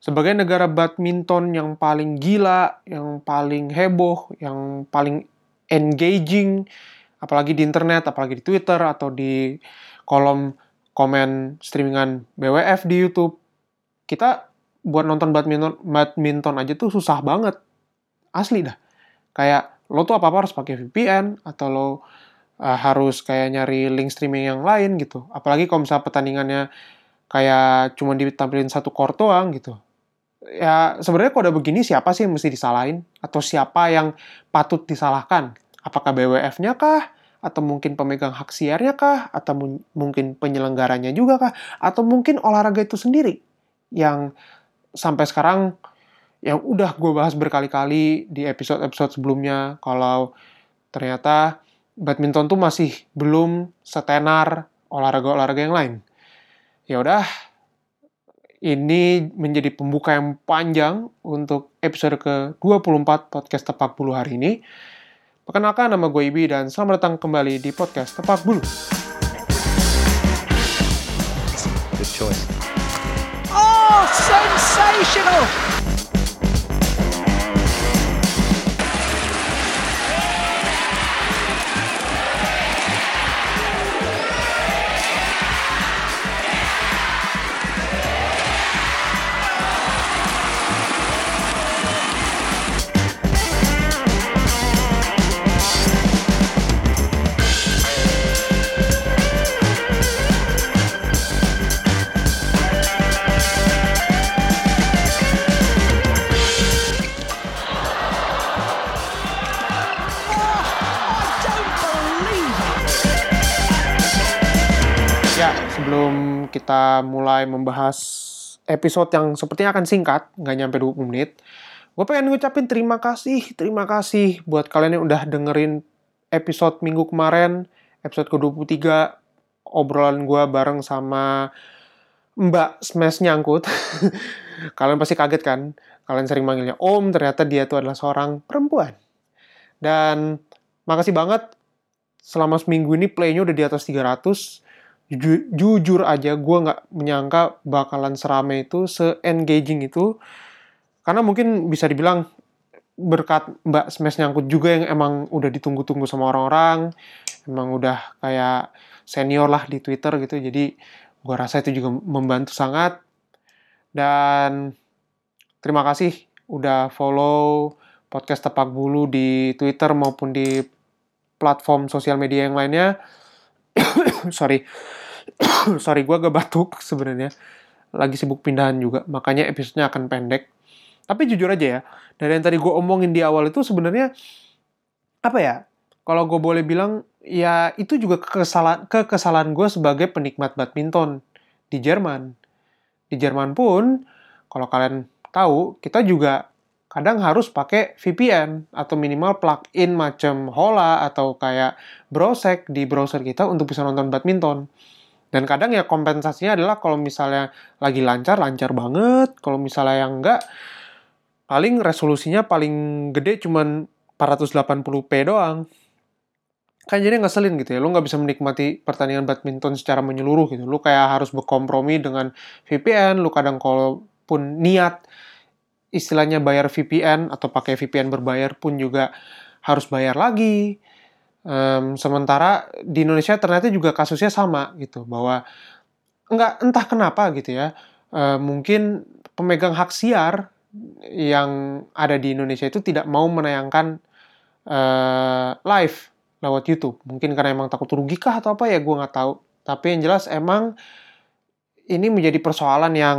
[0.00, 5.28] sebagai negara badminton yang paling gila, yang paling heboh, yang paling
[5.68, 6.64] engaging,
[7.20, 9.60] apalagi di internet, apalagi di Twitter atau di
[10.08, 10.56] kolom
[10.96, 13.36] komen streamingan BWF di YouTube,
[14.08, 14.48] kita
[14.80, 17.60] buat nonton badminton badminton aja tuh susah banget.
[18.32, 18.80] Asli dah.
[19.36, 21.94] Kayak lo tuh apa-apa harus pakai VPN atau lo uh,
[22.56, 25.28] harus kayak nyari link streaming yang lain gitu.
[25.28, 26.60] Apalagi kalau misalnya pertandingannya
[27.28, 29.78] kayak cuma ditampilin satu court doang gitu
[30.48, 34.16] ya sebenarnya kalau udah begini siapa sih yang mesti disalahin atau siapa yang
[34.48, 35.52] patut disalahkan?
[35.84, 37.12] Apakah BWF-nya kah?
[37.40, 39.28] Atau mungkin pemegang hak siarnya kah?
[39.32, 41.52] Atau mungkin penyelenggaranya juga kah?
[41.80, 43.40] Atau mungkin olahraga itu sendiri
[43.92, 44.32] yang
[44.94, 45.74] sampai sekarang
[46.40, 50.32] yang udah gue bahas berkali-kali di episode-episode sebelumnya kalau
[50.88, 51.60] ternyata
[52.00, 55.92] badminton tuh masih belum setenar olahraga-olahraga yang lain.
[56.88, 57.22] Ya udah,
[58.60, 64.60] ini menjadi pembuka yang panjang untuk episode ke-24 podcast Tepak Bulu hari ini.
[65.48, 68.60] Perkenalkan nama gue Ibi dan selamat datang kembali di podcast Tepak Bulu.
[71.96, 72.44] Good choice.
[73.48, 75.79] Oh, sensational!
[116.50, 117.98] Kita mulai membahas
[118.66, 121.38] episode yang sepertinya akan singkat, nggak nyampe 20 menit,
[121.94, 125.82] gue pengen ngucapin terima kasih, terima kasih buat kalian yang udah dengerin
[126.30, 127.66] episode minggu kemarin,
[128.06, 128.78] episode ke-23,
[129.66, 131.50] obrolan gue bareng sama
[132.38, 133.66] Mbak Smash Nyangkut.
[134.78, 135.60] kalian pasti kaget kan?
[136.06, 138.94] Kalian sering manggilnya Om, ternyata dia tuh adalah seorang perempuan.
[139.78, 140.38] Dan
[140.86, 141.54] makasih banget
[142.20, 144.69] selama seminggu ini playnya udah di atas 300
[145.10, 150.16] ju jujur aja gue nggak menyangka bakalan serame itu se-engaging itu.
[151.02, 152.30] Karena mungkin bisa dibilang
[152.94, 156.92] berkat Mbak Smash nyangkut juga yang emang udah ditunggu-tunggu sama orang-orang
[157.48, 158.70] emang udah kayak
[159.08, 160.38] senior lah di Twitter gitu.
[160.38, 160.76] Jadi
[161.20, 163.02] gue rasa itu juga membantu sangat.
[163.90, 164.70] Dan
[165.58, 166.14] terima kasih
[166.46, 167.74] udah follow
[168.06, 170.62] podcast Tepak Bulu di Twitter maupun di
[171.40, 173.00] platform sosial media yang lainnya
[174.38, 174.64] sorry.
[175.84, 177.30] Sorry gue gak batuk sebenarnya.
[177.94, 180.50] Lagi sibuk pindahan juga makanya episodenya akan pendek.
[181.06, 181.80] Tapi jujur aja ya
[182.20, 184.12] dari yang tadi gue omongin di awal itu sebenarnya
[185.24, 185.54] apa ya
[186.04, 191.24] kalau gue boleh bilang ya itu juga kesalahan kekesalan gue sebagai penikmat badminton
[191.72, 192.36] di Jerman.
[193.08, 194.04] Di Jerman pun
[194.52, 196.52] kalau kalian tahu kita juga
[196.90, 201.78] kadang harus pakai VPN atau minimal plugin macam Hola atau kayak
[202.10, 204.66] Browsec di browser kita untuk bisa nonton badminton.
[205.30, 209.38] Dan kadang ya kompensasinya adalah kalau misalnya lagi lancar, lancar banget.
[209.38, 210.42] Kalau misalnya yang enggak,
[211.46, 212.74] paling resolusinya paling
[213.14, 213.86] gede cuman
[214.18, 215.70] 480p doang.
[216.90, 220.66] Kan jadi ngeselin gitu ya, lu nggak bisa menikmati pertandingan badminton secara menyeluruh gitu.
[220.66, 222.34] Lu kayak harus berkompromi dengan
[222.66, 225.06] VPN, lu kadang kalau pun niat
[225.90, 229.10] istilahnya bayar VPN atau pakai VPN berbayar pun juga
[229.62, 230.78] harus bayar lagi.
[231.40, 235.40] Um, sementara di Indonesia ternyata juga kasusnya sama gitu bahwa
[236.28, 237.72] nggak entah kenapa gitu ya
[238.12, 240.52] uh, mungkin pemegang hak siar
[241.08, 243.98] yang ada di Indonesia itu tidak mau menayangkan
[244.68, 246.12] uh, live
[246.44, 249.32] lewat YouTube mungkin karena emang takut rugi kah atau apa ya gue nggak tahu
[249.66, 250.78] tapi yang jelas emang
[251.90, 253.18] ini menjadi persoalan yang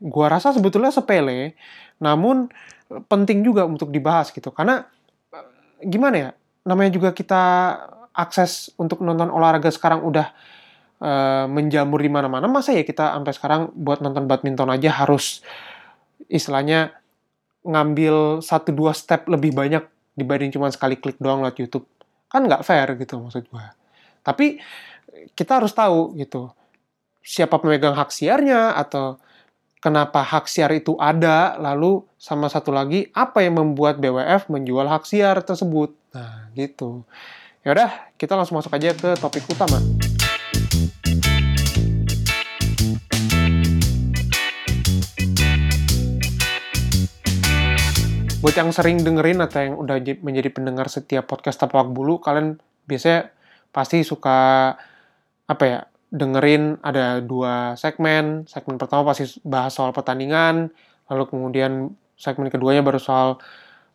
[0.00, 1.56] gue rasa sebetulnya sepele
[2.02, 2.48] namun
[3.08, 4.52] penting juga untuk dibahas gitu.
[4.52, 4.84] Karena
[5.82, 6.30] gimana ya
[6.66, 7.42] namanya juga kita
[8.16, 10.32] akses untuk nonton olahraga sekarang udah
[11.00, 15.44] uh, menjamur di mana-mana masa ya kita sampai sekarang buat nonton badminton aja harus
[16.32, 16.96] istilahnya
[17.66, 19.84] ngambil satu dua step lebih banyak
[20.16, 21.86] dibanding cuma sekali klik doang lewat YouTube.
[22.26, 23.66] Kan nggak fair gitu maksud gue
[24.26, 24.58] tapi
[25.38, 26.50] kita harus tahu gitu
[27.22, 29.22] siapa pemegang hak siarnya atau
[29.80, 35.04] kenapa hak siar itu ada, lalu sama satu lagi apa yang membuat BWF menjual hak
[35.04, 35.94] siar tersebut.
[36.16, 37.04] Nah, gitu.
[37.66, 39.82] Ya udah, kita langsung masuk aja ke topik utama.
[48.46, 53.34] buat yang sering dengerin atau yang udah menjadi pendengar setiap podcast tapak bulu, kalian biasanya
[53.74, 54.70] pasti suka
[55.50, 58.46] apa ya dengerin ada dua segmen.
[58.46, 60.70] Segmen pertama pasti bahas soal pertandingan,
[61.10, 63.42] lalu kemudian segmen keduanya baru soal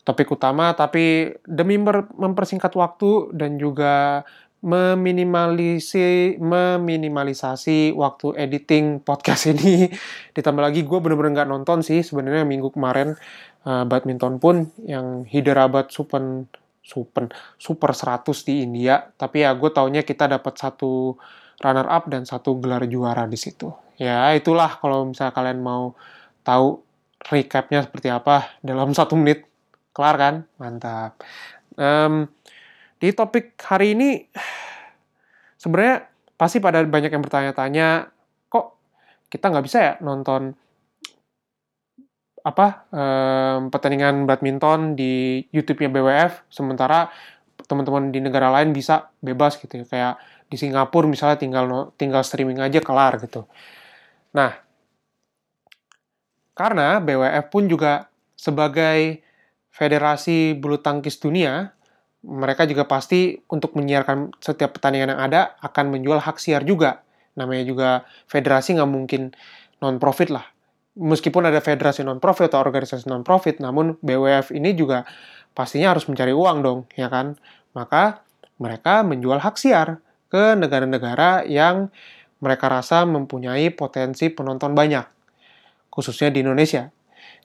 [0.04, 0.76] topik utama.
[0.76, 4.26] Tapi demi mempersingkat waktu dan juga
[4.62, 9.90] meminimalisi meminimalisasi waktu editing podcast ini
[10.30, 13.18] ditambah lagi gue bener-bener nggak nonton sih sebenarnya minggu kemarin
[13.66, 16.46] uh, badminton pun yang Hyderabad Super
[16.78, 17.26] Super
[17.58, 21.18] Super 100 di India tapi ya gue taunya kita dapat satu
[21.62, 23.70] runner up dan satu gelar juara di situ.
[23.96, 25.94] Ya itulah kalau misalnya kalian mau
[26.42, 26.82] tahu
[27.30, 29.46] recapnya seperti apa dalam satu menit.
[29.92, 30.34] Kelar kan?
[30.56, 31.20] Mantap.
[31.76, 32.28] Um,
[32.98, 34.26] di topik hari ini
[35.62, 38.10] sebenarnya pasti pada banyak yang bertanya-tanya
[38.50, 38.74] kok
[39.30, 40.58] kita nggak bisa ya nonton
[42.42, 47.14] apa um, pertandingan badminton di YouTube-nya BWF sementara
[47.70, 49.86] teman-teman di negara lain bisa bebas gitu ya.
[49.86, 50.14] Kayak
[50.52, 53.48] di Singapura misalnya tinggal tinggal streaming aja kelar gitu.
[54.36, 54.52] Nah,
[56.52, 59.24] karena BWF pun juga sebagai
[59.72, 61.72] federasi bulu tangkis dunia
[62.22, 67.02] mereka juga pasti untuk menyiarkan setiap pertandingan yang ada akan menjual hak siar juga.
[67.34, 67.90] Namanya juga
[68.30, 69.34] federasi nggak mungkin
[69.82, 70.46] non-profit lah.
[70.94, 75.02] Meskipun ada federasi non-profit atau organisasi non-profit, namun BWF ini juga
[75.50, 77.34] pastinya harus mencari uang dong, ya kan?
[77.74, 78.22] Maka
[78.62, 79.98] mereka menjual hak siar
[80.32, 81.92] ke negara-negara yang
[82.40, 85.04] mereka rasa mempunyai potensi penonton banyak,
[85.92, 86.88] khususnya di Indonesia.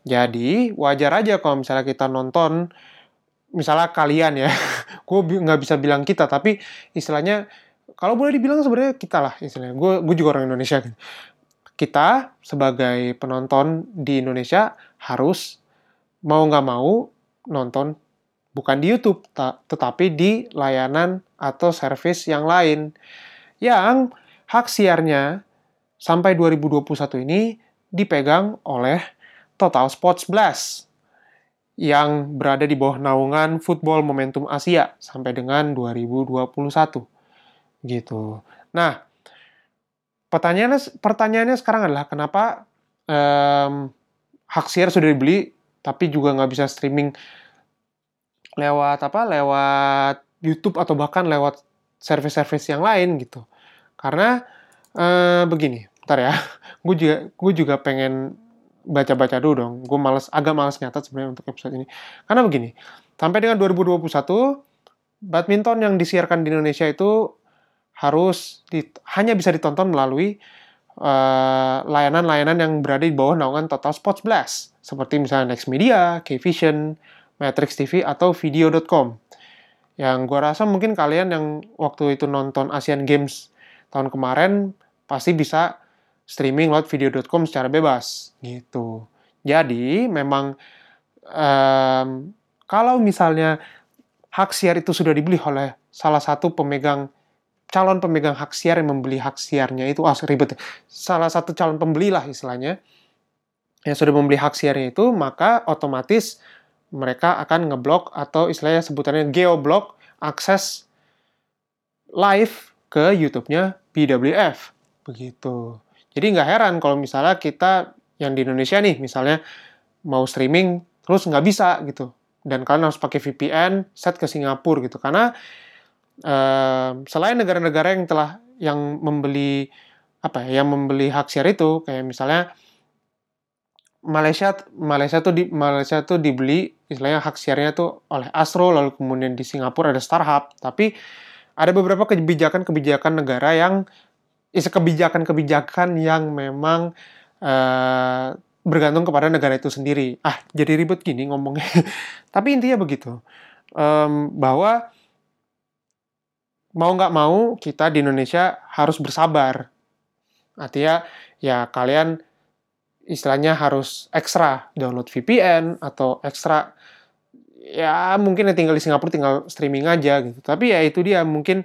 [0.08, 2.72] Jadi wajar aja kalau misalnya kita nonton
[3.52, 4.50] misalnya kalian ya,
[5.08, 6.64] gue nggak bisa bilang kita, tapi
[6.96, 7.52] istilahnya
[8.00, 9.76] kalau boleh dibilang sebenarnya kita lah istilahnya.
[9.76, 10.80] Gue juga orang Indonesia.
[10.80, 10.96] Gitu.
[11.78, 14.74] Kita sebagai penonton di Indonesia
[15.04, 15.60] harus
[16.26, 17.06] mau nggak mau
[17.52, 18.07] nonton
[18.58, 19.22] bukan di YouTube,
[19.70, 22.98] tetapi di layanan atau service yang lain
[23.62, 24.10] yang
[24.50, 25.46] hak siarnya
[26.02, 27.62] sampai 2021 ini
[27.94, 28.98] dipegang oleh
[29.62, 30.90] Total Sports Blast
[31.78, 37.06] yang berada di bawah naungan Football Momentum Asia sampai dengan 2021.
[37.86, 38.42] Gitu.
[38.74, 39.06] Nah,
[40.34, 42.66] pertanyaannya pertanyaannya sekarang adalah kenapa
[43.06, 43.94] um,
[44.50, 45.54] hak siar sudah dibeli
[45.86, 47.14] tapi juga nggak bisa streaming
[48.58, 49.22] lewat apa?
[49.24, 51.62] Lewat YouTube atau bahkan lewat
[51.98, 53.46] service-service yang lain gitu.
[53.98, 54.42] Karena
[54.94, 56.34] uh, begini, ntar ya,
[56.86, 58.38] gue juga gue juga pengen
[58.88, 59.74] baca-baca dulu dong.
[59.84, 61.86] Gue males, agak males nyatat sebenarnya untuk episode ini.
[62.26, 62.70] Karena begini,
[63.20, 64.08] sampai dengan 2021,
[65.22, 67.36] badminton yang disiarkan di Indonesia itu
[67.98, 68.86] harus di,
[69.18, 70.38] hanya bisa ditonton melalui
[71.02, 74.78] eh, layanan-layanan uh, yang berada di bawah naungan Total Sports Blast.
[74.86, 76.96] Seperti misalnya Next Media, K-Vision,
[77.38, 79.18] Matrix TV, atau Video.com.
[79.98, 81.46] Yang gue rasa mungkin kalian yang
[81.78, 83.50] waktu itu nonton Asian Games
[83.90, 84.78] tahun kemarin
[85.10, 85.82] pasti bisa
[86.28, 89.08] streaming lewat video.com secara bebas gitu.
[89.42, 90.54] Jadi memang
[91.24, 92.30] um,
[92.68, 93.58] kalau misalnya
[94.30, 97.10] hak siar itu sudah dibeli oleh salah satu pemegang
[97.72, 100.56] calon pemegang hak siar yang membeli hak siarnya itu ah ribet
[100.88, 102.80] salah satu calon pembeli lah istilahnya
[103.84, 106.40] yang sudah membeli hak siarnya itu maka otomatis
[106.92, 110.88] mereka akan ngeblok atau istilahnya sebutannya geoblok akses
[112.12, 114.72] live ke YouTube-nya BWF
[115.04, 115.80] begitu.
[116.16, 119.44] Jadi nggak heran kalau misalnya kita yang di Indonesia nih, misalnya
[120.08, 122.10] mau streaming terus nggak bisa gitu.
[122.48, 124.98] Dan kalian harus pakai VPN, set ke Singapura gitu.
[124.98, 125.36] Karena
[126.24, 129.68] uh, selain negara-negara yang telah yang membeli
[130.24, 132.56] apa ya, yang membeli hak siar itu, kayak misalnya
[134.08, 139.36] Malaysia Malaysia tuh di Malaysia tuh dibeli istilahnya hak siarnya tuh oleh Astro lalu kemudian
[139.36, 140.96] di Singapura ada Starhub tapi
[141.58, 143.84] ada beberapa kebijakan-kebijakan negara yang
[144.54, 146.96] kebijakan-kebijakan yang memang
[147.44, 148.38] uh,
[148.68, 150.20] bergantung kepada negara itu sendiri.
[150.20, 151.64] Ah, jadi ribet gini ngomongnya.
[152.36, 153.24] Tapi intinya begitu,
[153.72, 154.92] um, bahwa
[156.76, 159.72] mau nggak mau kita di Indonesia harus bersabar.
[160.60, 161.08] Artinya
[161.40, 162.20] ya kalian
[163.08, 166.76] istilahnya harus ekstra download VPN atau ekstra
[167.64, 170.40] ya mungkin yang tinggal di Singapura tinggal streaming aja gitu.
[170.44, 171.64] Tapi ya itu dia mungkin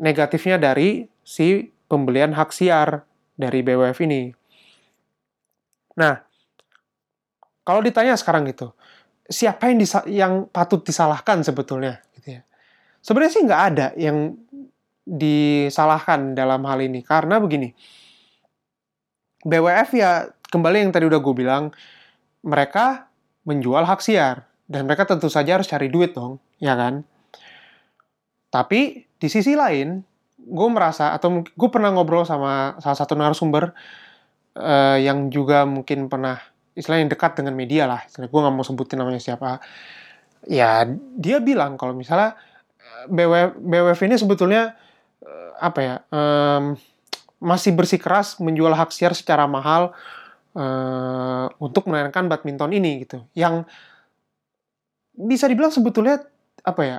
[0.00, 3.04] negatifnya dari si pembelian hak siar
[3.36, 4.32] dari BWF ini.
[6.00, 6.20] Nah,
[7.64, 8.72] kalau ditanya sekarang gitu,
[9.28, 12.00] siapa yang disa yang patut disalahkan sebetulnya?
[12.16, 12.42] Gitu ya.
[13.04, 14.36] Sebenarnya sih nggak ada yang
[15.08, 17.72] disalahkan dalam hal ini karena begini,
[19.44, 21.70] BWF ya kembali yang tadi udah gue bilang,
[22.44, 23.10] mereka
[23.48, 27.00] menjual hak siar Dan mereka tentu saja harus cari duit dong, ya kan?
[28.52, 30.04] Tapi di sisi lain,
[30.36, 33.72] gue merasa atau gue pernah ngobrol sama salah satu narasumber
[34.56, 36.36] uh, yang juga mungkin pernah
[36.76, 38.04] istilahnya dekat dengan media lah.
[38.08, 39.60] Gue nggak mau sebutin namanya siapa.
[40.44, 40.84] Ya
[41.16, 42.38] dia bilang kalau misalnya
[43.08, 44.76] BWF, BWF ini sebetulnya
[45.24, 46.76] uh, apa ya um,
[47.38, 49.94] masih bersikeras menjual hak siar secara mahal
[50.58, 53.22] uh, untuk menayangkan badminton ini gitu.
[53.38, 53.70] Yang
[55.14, 56.26] bisa dibilang sebetulnya
[56.66, 56.98] apa ya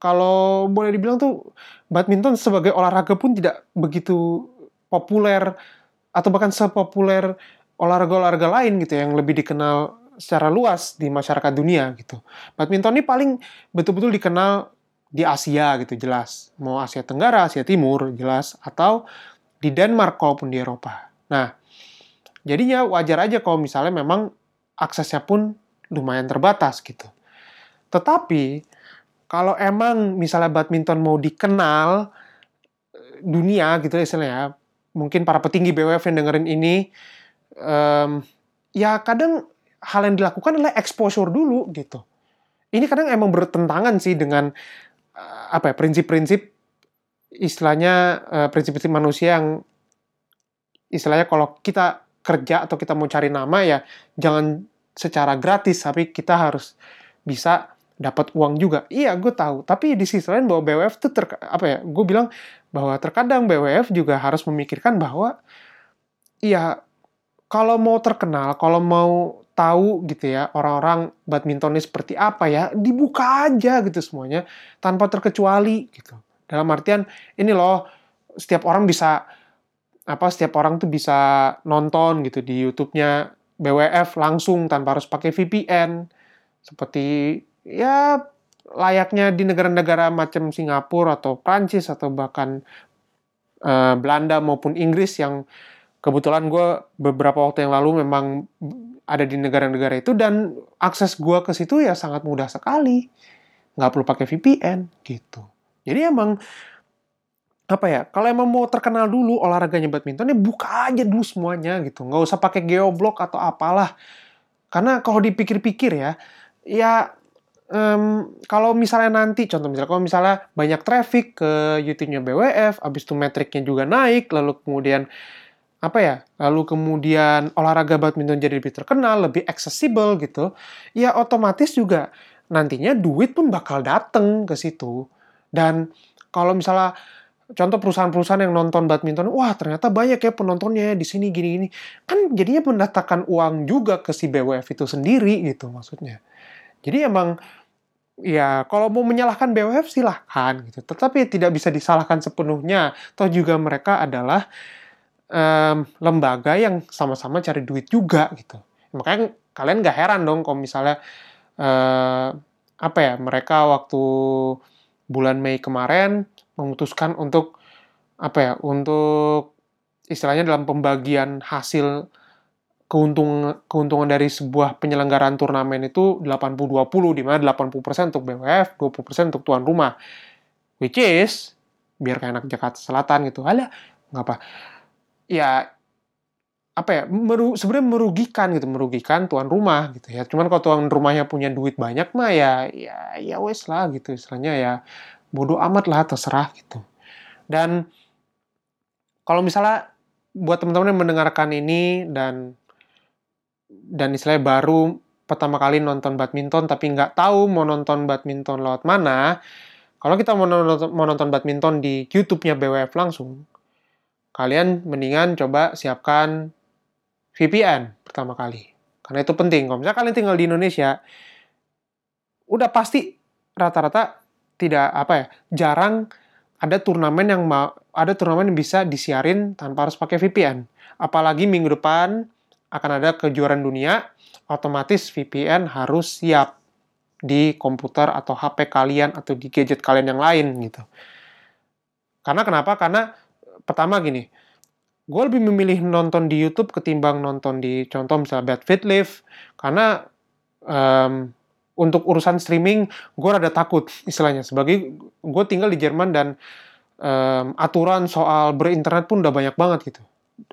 [0.00, 1.52] kalau boleh dibilang tuh
[1.88, 4.44] badminton sebagai olahraga pun tidak begitu
[4.92, 5.56] populer
[6.12, 7.36] atau bahkan sepopuler
[7.76, 12.20] olahraga-olahraga lain gitu yang lebih dikenal secara luas di masyarakat dunia gitu.
[12.56, 13.30] Badminton ini paling
[13.72, 14.72] betul-betul dikenal
[15.12, 16.52] di Asia gitu jelas.
[16.56, 19.04] Mau Asia Tenggara, Asia Timur jelas atau
[19.60, 21.12] di Denmark kalaupun di Eropa.
[21.28, 21.52] Nah,
[22.46, 24.30] jadinya wajar aja kalau misalnya memang
[24.78, 25.58] aksesnya pun
[25.90, 27.10] lumayan terbatas gitu.
[27.90, 28.62] Tetapi
[29.26, 32.14] kalau emang misalnya badminton mau dikenal
[32.94, 34.54] eh, dunia gitu istilahnya,
[34.94, 36.74] mungkin para petinggi BWF yang dengerin ini,
[37.58, 38.22] um,
[38.70, 39.50] ya kadang
[39.82, 42.00] hal yang dilakukan adalah exposure dulu gitu.
[42.70, 44.50] Ini kadang emang bertentangan sih dengan
[45.14, 46.40] uh, apa ya prinsip-prinsip
[47.36, 47.94] istilahnya
[48.26, 49.60] uh, prinsip-prinsip manusia yang
[50.88, 53.78] istilahnya kalau kita kerja atau kita mau cari nama ya
[54.18, 54.66] jangan
[54.98, 56.74] secara gratis tapi kita harus
[57.22, 58.84] bisa dapat uang juga.
[58.92, 59.64] Iya, gue tahu.
[59.64, 61.78] Tapi di sisi lain bahwa BWF itu ter, apa ya?
[61.80, 62.28] Gue bilang
[62.70, 65.40] bahwa terkadang BWF juga harus memikirkan bahwa
[66.44, 66.84] iya
[67.48, 73.80] kalau mau terkenal, kalau mau tahu gitu ya orang-orang badmintonnya seperti apa ya, dibuka aja
[73.80, 74.44] gitu semuanya
[74.76, 76.20] tanpa terkecuali gitu.
[76.44, 77.08] Dalam artian
[77.40, 77.88] ini loh
[78.36, 79.24] setiap orang bisa
[80.06, 86.06] apa setiap orang tuh bisa nonton gitu di YouTube-nya BWF langsung tanpa harus pakai VPN
[86.62, 88.22] seperti ya
[88.70, 92.62] layaknya di negara-negara macam Singapura atau Prancis atau bahkan
[93.62, 95.46] uh, Belanda maupun Inggris yang
[96.02, 98.46] kebetulan gue beberapa waktu yang lalu memang
[99.06, 103.06] ada di negara-negara itu dan akses gue ke situ ya sangat mudah sekali.
[103.78, 105.46] Nggak perlu pakai VPN gitu.
[105.86, 106.38] Jadi emang
[107.66, 112.06] apa ya kalau emang mau terkenal dulu olahraganya badminton ya buka aja dulu semuanya gitu
[112.06, 113.98] nggak usah pakai geoblok atau apalah
[114.70, 116.14] karena kalau dipikir-pikir ya
[116.62, 117.10] ya
[117.70, 123.14] um, kalau misalnya nanti contoh misalnya kalau misalnya banyak traffic ke YouTube-nya BWF, abis itu
[123.14, 125.10] metriknya juga naik, lalu kemudian
[125.82, 130.56] apa ya, lalu kemudian olahraga badminton jadi lebih terkenal, lebih accessible gitu,
[130.96, 132.10] ya otomatis juga
[132.50, 135.06] nantinya duit pun bakal dateng ke situ.
[135.52, 135.90] Dan
[136.34, 136.96] kalau misalnya
[137.54, 141.70] contoh perusahaan-perusahaan yang nonton badminton, wah ternyata banyak ya penontonnya di sini gini-gini,
[142.02, 146.18] kan jadinya mendatangkan uang juga ke si BWF itu sendiri gitu maksudnya.
[146.82, 147.38] Jadi emang
[148.18, 150.82] ya kalau mau menyalahkan BWF silahkan gitu.
[150.82, 152.96] Tetapi tidak bisa disalahkan sepenuhnya.
[153.14, 154.48] Toh juga mereka adalah
[155.30, 158.58] um, lembaga yang sama-sama cari duit juga gitu.
[158.96, 160.98] Makanya kalian gak heran dong kalau misalnya
[161.60, 162.32] uh,
[162.76, 164.02] apa ya mereka waktu
[165.08, 167.60] bulan Mei kemarin memutuskan untuk
[168.16, 169.56] apa ya untuk
[170.08, 172.08] istilahnya dalam pembagian hasil
[172.86, 179.42] keuntungan keuntungan dari sebuah penyelenggaraan turnamen itu 80-20 di mana 80% untuk BWF, 20% untuk
[179.42, 179.98] tuan rumah.
[180.78, 181.58] Which is
[181.98, 183.42] biar kayak anak Jakarta Selatan gitu.
[183.42, 183.66] Alah,
[184.14, 184.34] nggak apa.
[185.26, 185.76] Ya
[186.76, 191.24] apa ya meru, sebenarnya merugikan gitu merugikan tuan rumah gitu ya cuman kalau tuan rumahnya
[191.24, 194.72] punya duit banyak mah ya ya ya wes lah gitu istilahnya ya
[195.36, 196.80] bodoh amat lah terserah gitu
[197.46, 197.84] dan
[199.28, 199.92] kalau misalnya
[200.32, 202.56] buat teman-teman yang mendengarkan ini dan
[203.68, 209.42] dan istilahnya baru pertama kali nonton badminton tapi nggak tahu mau nonton badminton lewat mana,
[209.98, 213.42] kalau kita mau nonton, mau nonton badminton di YouTube-nya BWF langsung,
[214.30, 216.54] kalian mendingan coba siapkan
[217.34, 218.70] VPN pertama kali.
[219.02, 219.70] Karena itu penting.
[219.70, 220.98] Kalau misalnya kalian tinggal di Indonesia,
[222.50, 223.14] udah pasti
[223.54, 224.25] rata-rata
[224.56, 225.94] tidak apa ya, jarang
[226.56, 230.64] ada turnamen yang mau ada turnamen yang bisa disiarin tanpa harus pakai VPN.
[230.96, 232.24] Apalagi minggu depan
[232.72, 234.08] akan ada kejuaraan dunia,
[234.48, 236.60] otomatis VPN harus siap
[237.20, 240.84] di komputer atau HP kalian atau di gadget kalian yang lain gitu.
[242.20, 242.76] Karena kenapa?
[242.76, 243.12] Karena
[243.64, 244.28] pertama gini,
[245.06, 249.22] gue lebih memilih nonton di YouTube ketimbang nonton di contoh misalnya Bad Fit Live
[249.56, 250.04] karena
[250.66, 251.30] um,
[251.76, 254.42] untuk urusan streaming gue rada takut istilahnya.
[254.42, 256.26] Sebagai gue tinggal di Jerman dan
[256.98, 260.02] um, aturan soal berinternet pun udah banyak banget gitu.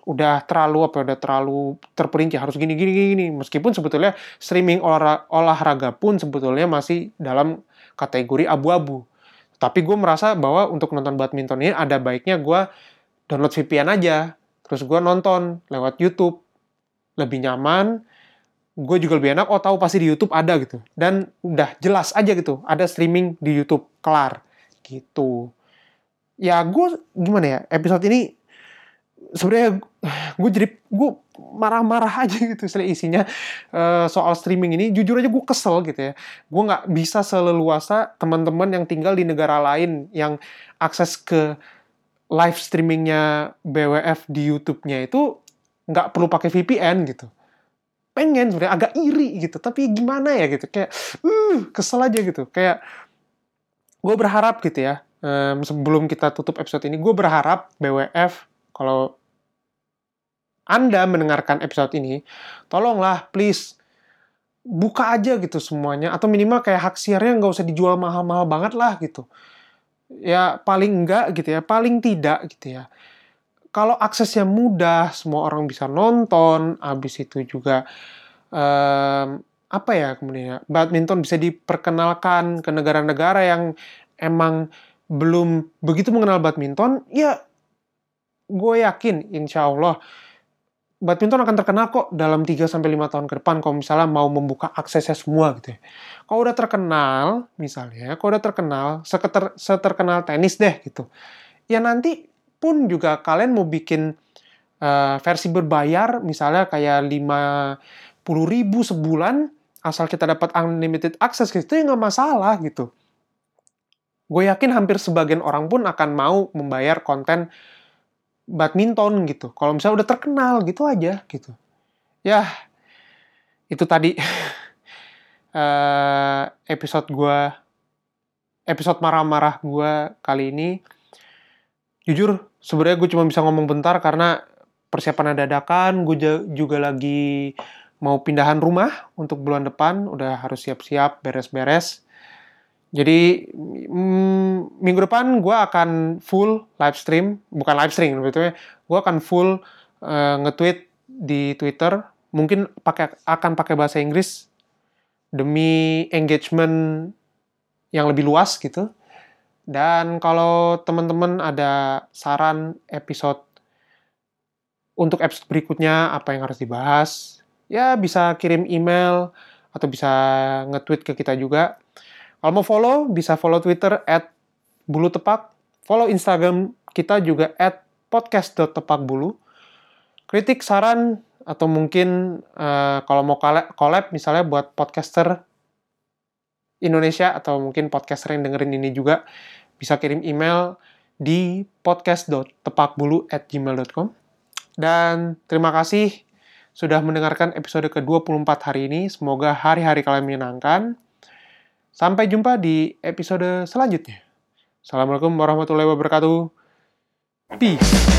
[0.08, 5.92] Udah terlalu apa udah terlalu terperinci harus gini gini gini meskipun sebetulnya streaming olah, olahraga
[5.96, 7.64] pun sebetulnya masih dalam
[7.96, 9.08] kategori abu-abu.
[9.60, 12.68] Tapi gue merasa bahwa untuk nonton badminton ini ada baiknya gue
[13.32, 14.36] download VPN aja.
[14.64, 16.44] Terus gue nonton lewat YouTube.
[17.14, 18.02] Lebih nyaman
[18.74, 20.82] gue juga lebih enak oh tahu pasti di YouTube ada gitu.
[20.98, 24.42] Dan udah jelas aja gitu ada streaming di YouTube kelar.
[24.82, 25.54] Gitu.
[26.42, 28.34] Ya gue gimana ya episode ini
[29.34, 29.82] sebenarnya
[30.42, 31.10] gue jadi gue
[31.54, 33.22] marah-marah aja gitu istilah isinya
[33.70, 34.86] uh, soal streaming ini.
[34.90, 36.14] Jujur aja gue kesel gitu ya.
[36.50, 40.42] Gue nggak bisa seleluasa teman-teman yang tinggal di negara lain yang
[40.82, 41.54] akses ke
[42.34, 45.38] live streamingnya BWF di YouTube-nya itu
[45.86, 47.30] nggak perlu pakai VPN gitu
[48.14, 50.90] pengen sebenarnya agak iri gitu tapi gimana ya gitu kayak
[51.26, 52.80] uh kesel aja gitu kayak
[54.06, 59.18] gue berharap gitu ya um, sebelum kita tutup episode ini gue berharap BWF kalau
[60.64, 62.24] anda mendengarkan episode ini,
[62.72, 63.76] tolonglah please
[64.64, 68.96] buka aja gitu semuanya atau minimal kayak hak siarnya nggak usah dijual mahal-mahal banget lah
[69.04, 69.28] gitu.
[70.24, 72.88] Ya paling enggak gitu ya, paling tidak gitu ya.
[73.74, 77.90] Kalau aksesnya mudah, semua orang bisa nonton, habis itu juga
[78.54, 79.42] um,
[79.74, 83.74] apa ya kemudian ya, badminton bisa diperkenalkan ke negara-negara yang
[84.22, 84.70] emang
[85.10, 87.42] belum begitu mengenal badminton, ya
[88.46, 89.98] gue yakin insya Allah
[91.04, 94.72] badminton akan terkenal kok dalam 3 sampai 5 tahun ke depan kalau misalnya mau membuka
[94.72, 95.80] aksesnya semua gitu ya.
[96.30, 97.26] Kalau udah terkenal
[97.60, 101.12] misalnya, kalau udah terkenal seketer, seterkenal tenis deh gitu.
[101.68, 102.33] Ya nanti
[102.64, 104.16] pun juga kalian mau bikin
[104.80, 107.84] uh, versi berbayar misalnya kayak 50
[108.48, 109.52] ribu sebulan
[109.84, 112.88] asal kita dapat unlimited access ya nggak masalah gitu.
[114.32, 117.52] Gue yakin hampir sebagian orang pun akan mau membayar konten
[118.48, 119.52] badminton gitu.
[119.52, 121.52] Kalau misalnya udah terkenal gitu aja gitu.
[122.24, 122.48] Ya,
[123.68, 124.16] itu tadi
[125.52, 126.44] uh,
[126.74, 127.40] episode gue,
[128.64, 129.92] episode marah-marah gue
[130.24, 130.70] kali ini.
[132.08, 134.40] Jujur, sebenarnya gue cuma bisa ngomong bentar karena
[134.88, 136.08] persiapan dadakan.
[136.08, 136.16] Gue
[136.56, 137.52] juga lagi
[138.00, 140.08] mau pindahan rumah untuk bulan depan.
[140.08, 142.02] Udah harus siap-siap, beres-beres.
[142.94, 143.50] Jadi
[143.90, 148.54] mm, minggu depan gue akan full live stream, bukan live stream sebetulnya,
[148.86, 149.58] gue akan full
[150.06, 154.46] uh, nge-tweet di Twitter, mungkin pakai akan pakai bahasa Inggris
[155.34, 157.10] demi engagement
[157.90, 158.94] yang lebih luas gitu.
[159.64, 163.40] Dan kalau teman-teman ada saran episode
[164.94, 169.32] untuk episode berikutnya apa yang harus dibahas, ya bisa kirim email
[169.74, 170.12] atau bisa
[170.70, 171.82] nge-tweet ke kita juga
[172.44, 174.28] kalau mau follow, bisa follow Twitter at
[174.84, 175.56] bulu tepak.
[175.88, 179.40] Follow Instagram kita juga at podcast.tepakbulu.
[180.28, 183.40] Kritik, saran, atau mungkin uh, kalau mau
[183.80, 185.40] collab misalnya buat podcaster
[186.84, 189.24] Indonesia atau mungkin podcaster yang dengerin ini juga
[189.80, 190.76] bisa kirim email
[191.16, 194.12] di podcast.tepakbulu at gmail.com
[194.76, 196.12] dan terima kasih
[196.74, 199.06] sudah mendengarkan episode ke-24 hari ini.
[199.08, 200.98] Semoga hari-hari kalian menyenangkan.
[201.94, 204.26] Sampai jumpa di episode selanjutnya.
[204.82, 206.50] Assalamualaikum warahmatullahi wabarakatuh.
[207.62, 208.13] Peace.